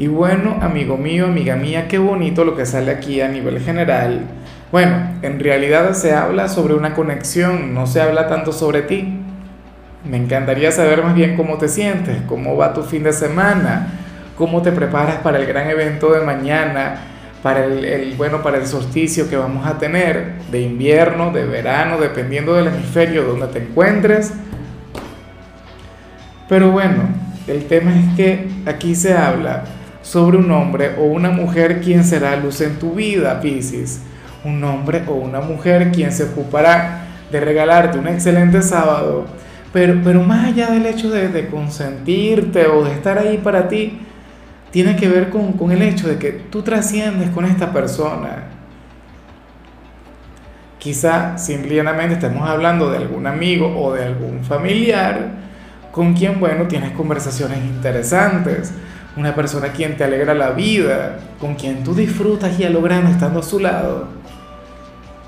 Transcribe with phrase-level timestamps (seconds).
[0.00, 4.22] Y bueno, amigo mío, amiga mía, qué bonito lo que sale aquí a nivel general.
[4.72, 9.18] Bueno, en realidad se habla sobre una conexión, no se habla tanto sobre ti.
[10.06, 13.88] Me encantaría saber más bien cómo te sientes, cómo va tu fin de semana,
[14.38, 16.94] cómo te preparas para el gran evento de mañana,
[17.42, 22.54] para el, bueno, para el solsticio que vamos a tener de invierno, de verano, dependiendo
[22.54, 24.32] del hemisferio donde te encuentres.
[26.48, 27.02] Pero bueno,
[27.46, 29.64] el tema es que aquí se habla
[30.02, 34.02] sobre un hombre o una mujer quien será luz en tu vida, Piscis.
[34.44, 39.26] Un hombre o una mujer quien se ocupará de regalarte un excelente sábado,
[39.72, 44.00] pero, pero más allá del hecho de, consentirte o de estar ahí para ti,
[44.70, 48.44] tiene que ver con, con el hecho de que tú trasciendes con esta persona.
[50.78, 55.40] Quizá simplemente estemos hablando de algún amigo o de algún familiar
[55.92, 58.72] con quien, bueno, tienes conversaciones interesantes
[59.20, 63.40] una persona quien te alegra la vida, con quien tú disfrutas y a lo estando
[63.40, 64.08] a su lado.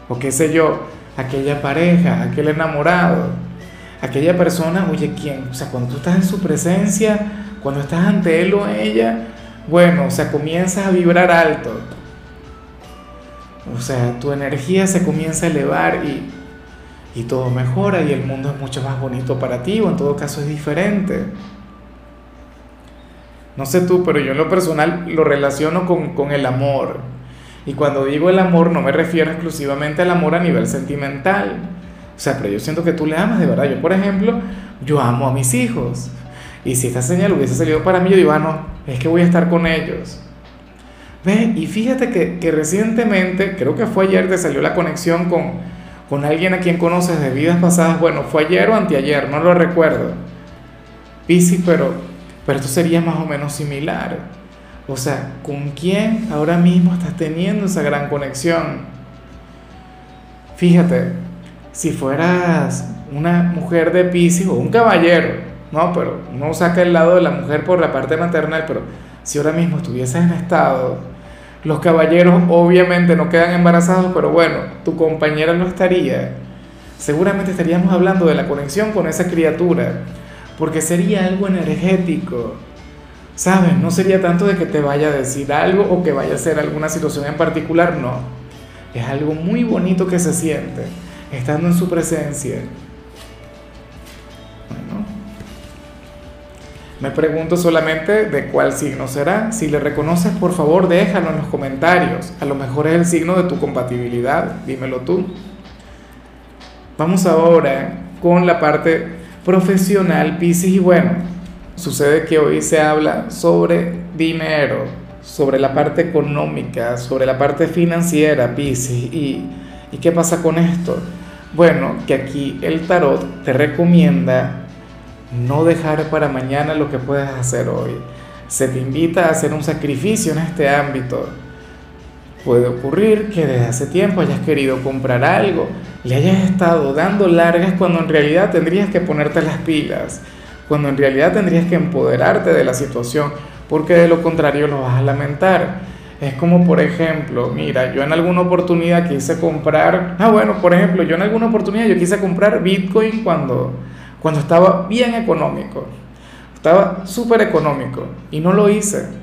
[0.09, 3.27] O qué sé yo, aquella pareja, aquel enamorado,
[4.01, 8.41] aquella persona, oye, quien, o sea, cuando tú estás en su presencia, cuando estás ante
[8.41, 9.29] él o ella,
[9.69, 11.79] bueno, o sea, comienzas a vibrar alto.
[13.77, 16.31] O sea, tu energía se comienza a elevar y,
[17.15, 20.17] y todo mejora y el mundo es mucho más bonito para ti o en todo
[20.17, 21.27] caso es diferente.
[23.57, 27.01] No sé tú, pero yo en lo personal lo relaciono con, el amor.
[27.67, 31.59] Y cuando digo el amor no me refiero exclusivamente al amor a nivel sentimental.
[32.17, 33.65] O sea, pero yo siento que tú le amas de verdad.
[33.65, 34.41] Yo, por ejemplo,
[34.85, 36.11] yo amo a mis hijos.
[36.65, 39.21] Y si esta señal hubiese salido para mí, yo digo, ah, no, es que voy
[39.21, 40.21] a estar con ellos.
[41.25, 45.53] Ve, y fíjate que, recientemente, creo que fue ayer, te salió la conexión con,
[46.09, 48.01] con alguien a quien conoces de vidas pasadas.
[48.01, 50.13] Bueno, fue ayer o anteayer, no lo recuerdo.
[51.27, 52.12] Pisi, pero
[52.47, 54.19] pero esto sería más o menos similar.
[54.89, 58.81] O sea, ¿con quién ahora mismo estás teniendo esa gran conexión?
[60.57, 61.13] Fíjate,
[61.73, 65.35] si fueras una mujer de Pisces o un caballero,
[65.71, 68.83] no, pero no saca el lado de la mujer por la parte maternal, pero
[69.23, 70.99] si ahora mismo estuvieses en estado,
[71.65, 76.33] los caballeros obviamente no quedan embarazados, pero bueno, tu compañera no estaría.
[76.99, 80.03] Seguramente estaríamos hablando de la conexión con esa criatura
[80.59, 82.55] porque sería algo energético.
[83.35, 83.77] ¿Sabes?
[83.79, 86.59] No sería tanto de que te vaya a decir algo o que vaya a ser
[86.59, 88.21] alguna situación en particular, no.
[88.95, 90.85] Es algo muy bonito que se siente
[91.33, 92.57] estando en su presencia.
[94.69, 95.07] Bueno,
[97.01, 99.51] me pregunto solamente de cuál signo será.
[99.51, 102.35] Si le reconoces, por favor, déjalo en los comentarios.
[102.39, 105.27] A lo mejor es el signo de tu compatibilidad, dímelo tú.
[106.99, 111.13] Vamos ahora con la parte profesional, Pisces, y bueno,
[111.77, 114.85] sucede que hoy se habla sobre dinero,
[115.23, 119.45] sobre la parte económica, sobre la parte financiera, Pisces, y,
[119.91, 120.99] y qué pasa con esto.
[121.55, 124.67] Bueno, que aquí el tarot te recomienda
[125.47, 127.93] no dejar para mañana lo que puedes hacer hoy.
[128.49, 131.29] Se te invita a hacer un sacrificio en este ámbito
[132.45, 135.69] Puede ocurrir que desde hace tiempo hayas querido comprar algo,
[136.03, 140.23] le hayas estado dando largas cuando en realidad tendrías que ponerte las pilas,
[140.69, 143.33] cuando en realidad tendrías que empoderarte de la situación,
[143.69, 145.93] porque de lo contrario lo vas a lamentar.
[146.21, 151.05] Es como, por ejemplo, mira, yo en alguna oportunidad quise comprar, ah, bueno, por ejemplo,
[151.05, 153.73] yo en alguna oportunidad yo quise comprar Bitcoin cuando,
[154.21, 155.87] cuando estaba bien económico,
[156.57, 159.22] estaba súper económico y no lo hice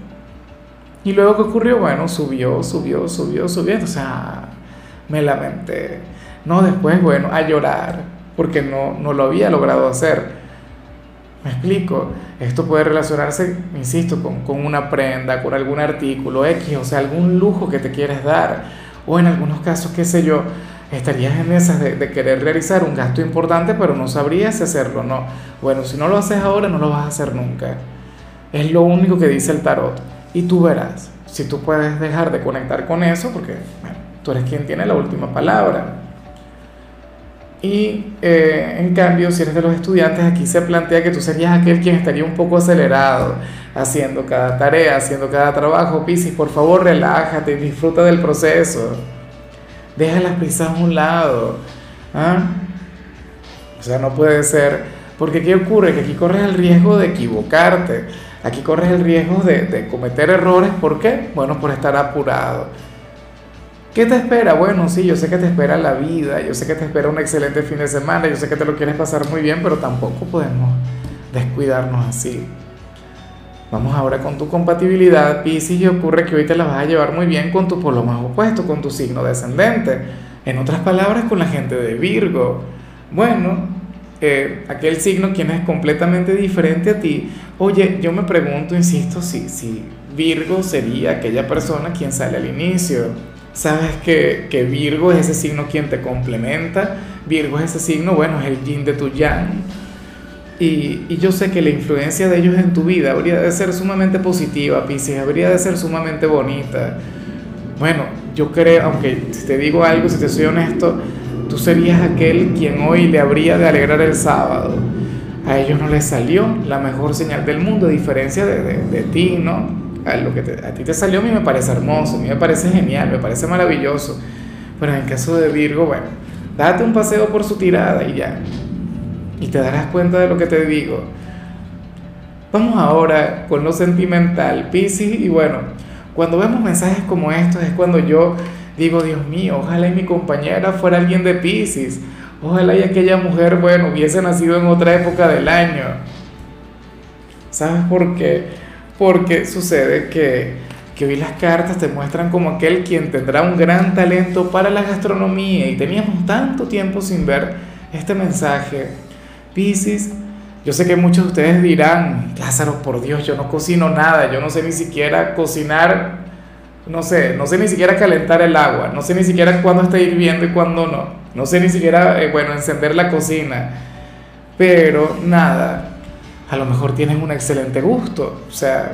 [1.09, 1.79] y luego, ¿qué ocurrió?
[1.79, 3.83] Bueno, subió, subió, subió, subió.
[3.83, 4.49] O sea,
[5.07, 5.99] me lamenté.
[6.45, 8.01] No, después, bueno, a llorar,
[8.37, 10.39] porque no, no lo había logrado hacer.
[11.43, 12.09] Me explico,
[12.39, 17.39] esto puede relacionarse, insisto, con, con, una prenda, con algún artículo X, o sea, algún
[17.39, 18.65] lujo que te quieres dar,
[19.07, 20.43] o en algunos casos, qué sé yo,
[20.91, 25.25] estarías en esas de, querer realizar un gasto importante, pero no sabrías hacerlo no.
[25.61, 27.77] Bueno, si no lo haces ahora, no lo vas a hacer nunca.
[28.53, 29.99] Es lo único que dice el tarot.
[30.33, 33.55] Y tú verás si tú puedes dejar de conectar con eso, porque
[34.23, 35.95] tú eres quien tiene la última palabra.
[37.61, 41.59] Y eh, en cambio, si eres de los estudiantes, aquí se plantea que tú serías
[41.59, 43.35] aquel quien estaría un poco acelerado,
[43.75, 46.05] haciendo cada tarea, haciendo cada trabajo.
[46.05, 48.95] Piscis, por favor, relájate, disfruta del proceso.
[49.97, 51.57] Deja las prisas a un lado.
[52.13, 52.37] ¿ah?
[53.77, 54.99] O sea, no puede ser.
[55.17, 55.93] Porque ¿qué ocurre?
[55.93, 58.05] Que aquí corres el riesgo de equivocarte.
[58.43, 60.71] Aquí corres el riesgo de, cometer errores.
[60.79, 61.29] ¿Por qué?
[61.35, 62.67] Bueno, por estar apurado.
[63.93, 64.53] ¿Qué te espera?
[64.53, 67.17] Bueno, sí, yo sé que te espera la vida, yo sé que te espera un
[67.17, 70.25] excelente fin de semana, yo sé que te lo quieres pasar muy bien, pero tampoco
[70.25, 70.71] podemos
[71.33, 72.47] descuidarnos así.
[73.71, 77.13] Vamos ahora con tu compatibilidad, Pisces, y ocurre que hoy te la vas a llevar
[77.13, 80.01] muy bien con tu polo más opuesto, con tu signo descendente.
[80.45, 82.63] En otras palabras, con la gente de Virgo.
[83.11, 83.78] Bueno,
[84.67, 87.29] aquel signo quien es completamente diferente a ti.
[87.57, 89.83] Oye, yo me pregunto, insisto, si, si
[90.15, 93.13] Virgo sería aquella persona quien sale al inicio
[93.53, 96.95] Sabes que, que, Virgo es ese signo quien te complementa.
[97.25, 99.49] Virgo es ese signo, bueno, es el yin de tu yang.
[100.59, 103.73] Y, y, yo sé que la influencia de ellos en tu vida habría de ser
[103.73, 106.97] sumamente positiva, Pisces, habría de ser sumamente bonita.
[107.79, 108.03] Bueno,
[108.35, 109.15] yo creo, aunque
[109.47, 111.01] te digo algo, si te soy honesto,
[111.49, 114.77] tú serías aquel quien hoy le habría de alegrar el sábado.
[115.45, 119.37] A ellos no les salió la mejor señal del mundo, a diferencia de, de, ti,
[119.41, 119.79] ¿no?
[120.05, 122.35] a lo que a ti te salió a mí me parece hermoso, a mí me
[122.35, 124.19] parece genial, me parece maravilloso.
[124.79, 126.03] Pero en el caso de Virgo, bueno,
[126.57, 128.39] date un paseo por su tirada y ya.
[129.41, 131.03] Y te darás cuenta de lo que te digo.
[132.51, 135.57] Vamos ahora con lo sentimental, Pisces, y bueno,
[136.15, 138.35] cuando vemos mensajes como estos es cuando yo
[138.79, 141.99] digo, Dios mío, ojalá mi compañera fuera alguien de Pisces,
[142.41, 145.83] ojalá y aquella mujer, bueno, hubiese nacido en otra época del año.
[147.51, 148.59] ¿Sabes por qué?
[148.99, 150.55] porque sucede que,
[150.93, 154.83] que hoy las cartas te muestran como aquel quien tendrá un gran talento para la
[154.83, 157.55] gastronomía y teníamos tanto tiempo sin ver
[157.93, 158.89] este mensaje.
[159.53, 160.11] Piscis,
[160.65, 164.41] yo sé que muchos de ustedes dirán, Lázaro, por Dios, yo no cocino nada, yo
[164.41, 166.28] no sé ni siquiera cocinar,
[166.89, 169.99] no sé, no sé ni siquiera calentar el agua, no sé ni siquiera cuándo está
[169.99, 173.69] hirviendo y cuándo no, no sé ni siquiera, eh, bueno, encender la cocina,
[174.57, 175.99] pero nada,
[176.49, 178.41] a lo mejor tienes un excelente gusto.
[178.49, 178.93] O sea,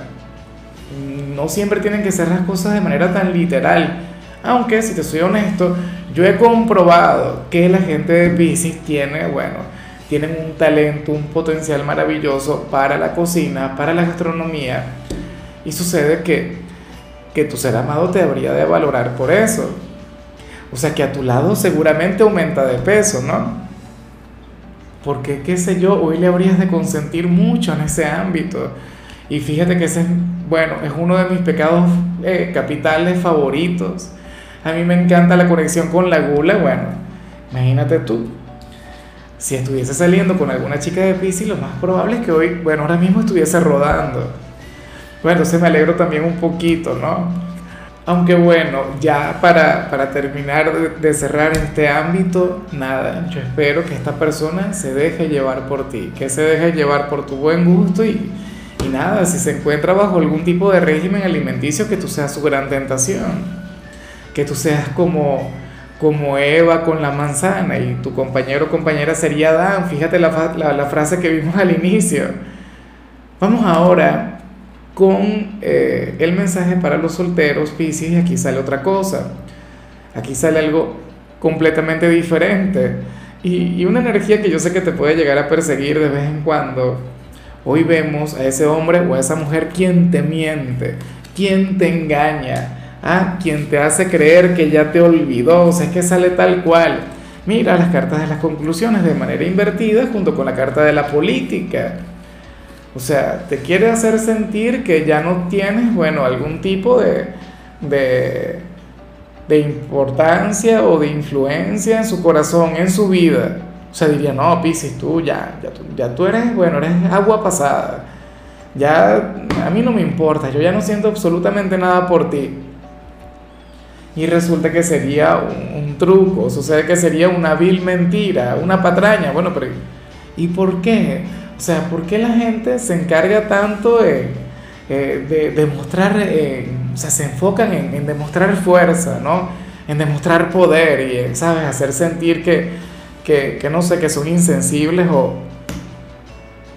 [1.36, 4.00] no siempre tienen que ser las cosas de manera tan literal.
[4.44, 5.76] Aunque, si te soy honesto,
[6.14, 9.58] yo he comprobado que la gente de Pisces tiene, bueno,
[10.10, 14.84] tienen un talento, un potencial maravilloso para la cocina, para la gastronomía.
[15.64, 16.65] Y sucede que,
[17.36, 19.70] que tu ser amado te habría de valorar por eso.
[20.74, 23.66] O sea que a tu lado seguramente aumenta de peso, ¿no?
[25.06, 28.72] porque qué sé yo, hoy le habrías de consentir mucho en ese ámbito.
[29.30, 30.08] Y fíjate que ese es,
[30.50, 31.88] bueno, es uno de mis pecados
[32.24, 34.10] eh, capitales favoritos.
[34.64, 36.82] A mí me encanta la conexión con la gula, bueno,
[37.52, 38.30] imagínate tú.
[39.38, 42.82] Si estuviese saliendo con alguna chica de Pisces, lo más probable es que hoy, bueno,
[42.82, 44.32] ahora mismo estuviese rodando.
[45.26, 47.28] Bueno, entonces me alegro también un poquito, ¿no?
[48.06, 54.20] Aunque bueno, ya para, para terminar de, cerrar este ámbito, nada, yo espero que esta
[54.20, 58.32] persona se deje llevar por ti, que se deje llevar por tu buen gusto y,
[58.86, 62.44] y nada, si se encuentra bajo algún tipo de régimen alimenticio, que tú seas su
[62.44, 63.32] gran tentación,
[64.36, 65.50] que tú seas como,
[66.00, 70.72] como Eva con la manzana y tu compañero o compañera sería Adán, fíjate la, la,
[70.72, 72.26] la frase que vimos al inicio.
[73.40, 74.35] Vamos ahora
[74.96, 79.34] con eh, el mensaje para los solteros, Pisces, y aquí sale otra cosa.
[80.16, 80.96] Aquí sale algo
[81.40, 82.96] completamente diferente.
[83.44, 86.24] Y, y, una energía que yo sé que te puede llegar a perseguir de vez
[86.24, 86.98] en cuando.
[87.66, 90.96] Hoy vemos a ese hombre o a esa mujer quien te miente,
[91.36, 95.92] quien te engaña, ah, quien te hace creer que ya te olvidó, o sea, es
[95.92, 97.00] que sale tal cual.
[97.46, 101.08] Mira las cartas de las conclusiones de manera invertida junto con la carta de la
[101.08, 101.98] política.
[102.96, 107.28] O sea, te quiere hacer sentir que ya no tienes, bueno, algún tipo de,
[107.82, 108.62] de,
[109.50, 113.58] de importancia o de influencia en su corazón, en su vida.
[113.92, 118.06] O sea, diría, no, Piscis, tú ya, ya, ya tú eres, bueno, eres agua pasada.
[118.74, 119.34] Ya
[119.66, 122.50] a mí no me importa, yo ya no siento absolutamente nada por ti.
[124.16, 129.34] Y resulta que sería un, un truco, sucede que sería una vil mentira, una patraña.
[129.34, 129.68] Bueno, pero
[130.38, 131.24] ¿y por qué?
[131.58, 134.28] O sea, ¿por qué la gente se encarga tanto de,
[134.90, 139.50] eh, demostrar, eh, o sea, se enfocan en, demostrar fuerza, ¿no?
[139.88, 141.64] En demostrar poder y, en, ¿sabes?
[141.64, 142.72] Hacer sentir que,
[143.24, 145.36] que, no sé, que son insensibles o,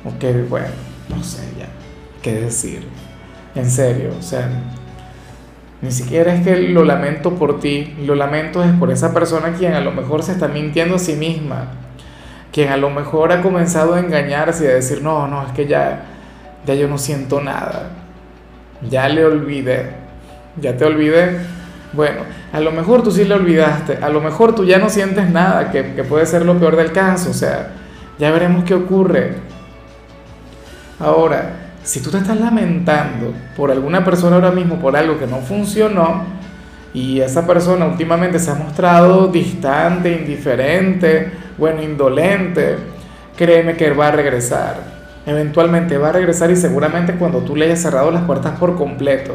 [0.04, 0.68] o que, bueno,
[1.08, 1.66] no sé ya,
[2.22, 2.86] qué decir.
[3.54, 4.48] En serio, o sea,
[5.82, 9.74] ni siquiera es que lo lamento por ti, lo lamento es por esa persona quien
[9.74, 11.87] a lo mejor se está mintiendo a sí misma
[12.52, 15.66] quien a lo mejor ha comenzado a engañarse y a decir, no, no, es que
[15.66, 16.02] ya,
[16.66, 17.90] ya yo no siento nada,
[18.88, 19.90] ya le olvidé,
[20.60, 21.38] ya te olvidé.
[21.92, 22.20] Bueno,
[22.52, 25.70] a lo mejor tú sí le olvidaste, a lo mejor tú ya no sientes nada,
[25.70, 27.70] que, que puede ser lo peor del caso, o sea,
[28.18, 29.36] ya veremos qué ocurre.
[31.00, 31.50] Ahora,
[31.82, 36.24] si tú te estás lamentando por alguna persona ahora mismo, por algo que no funcionó,
[36.92, 42.76] y esa persona últimamente se ha mostrado distante, indiferente, bueno, indolente,
[43.36, 44.76] créeme que va a regresar.
[45.26, 49.34] Eventualmente va a regresar y seguramente cuando tú le hayas cerrado las puertas por completo,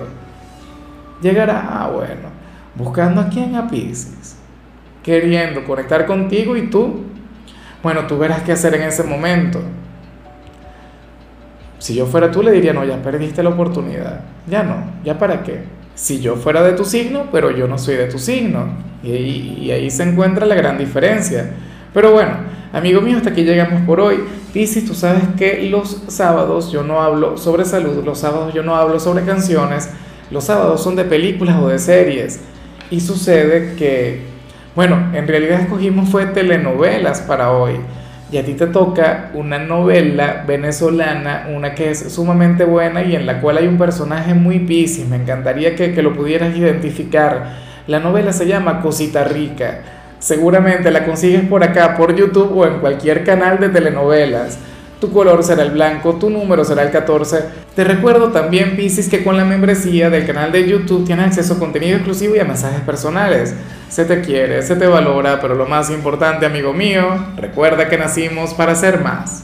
[1.22, 2.30] llegará, ah, bueno,
[2.75, 4.38] buscando a quién a Pisces,
[5.03, 7.03] queriendo conectar contigo y tú,
[7.84, 9.60] bueno, tú verás qué hacer en ese momento.
[11.77, 14.22] Si yo fuera tú, le diría, no, ya perdiste la oportunidad.
[14.48, 15.63] Ya no, ya para qué.
[15.96, 18.70] Si yo fuera de tu signo, pero yo no soy de tu signo.
[19.03, 21.51] Y y ahí se encuentra la gran diferencia.
[21.93, 22.31] Pero bueno,
[22.71, 24.23] amigo mío, hasta aquí llegamos por hoy.
[24.51, 28.75] Piscis, tú sabes que los sábados yo no hablo sobre salud, los sábados yo no
[28.75, 29.89] hablo sobre canciones,
[30.31, 32.39] los sábados son de películas o de series.
[32.89, 34.21] Y sucede que,
[34.75, 37.75] bueno, en realidad escogimos fue telenovelas para hoy.
[38.31, 43.27] Y a ti te toca una novela venezolana, una que es sumamente buena y en
[43.27, 45.07] la cual hay un personaje muy piscis.
[45.07, 47.57] Me encantaría que, que lo pudieras identificar.
[47.85, 49.81] La novela se llama Cosita Rica.
[50.24, 54.58] Seguramente la consigues por acá, por YouTube o en cualquier canal de telenovelas.
[55.01, 57.44] Tu color será el blanco, tu número será el 14.
[57.75, 61.60] Te recuerdo también, Piscis, que con la membresía del canal de YouTube tienes acceso a
[61.60, 63.53] contenido exclusivo y a mensajes personales.
[63.89, 67.03] Se te quiere, se te valora, pero lo más importante, amigo mío,
[67.36, 69.44] recuerda que nacimos para ser más.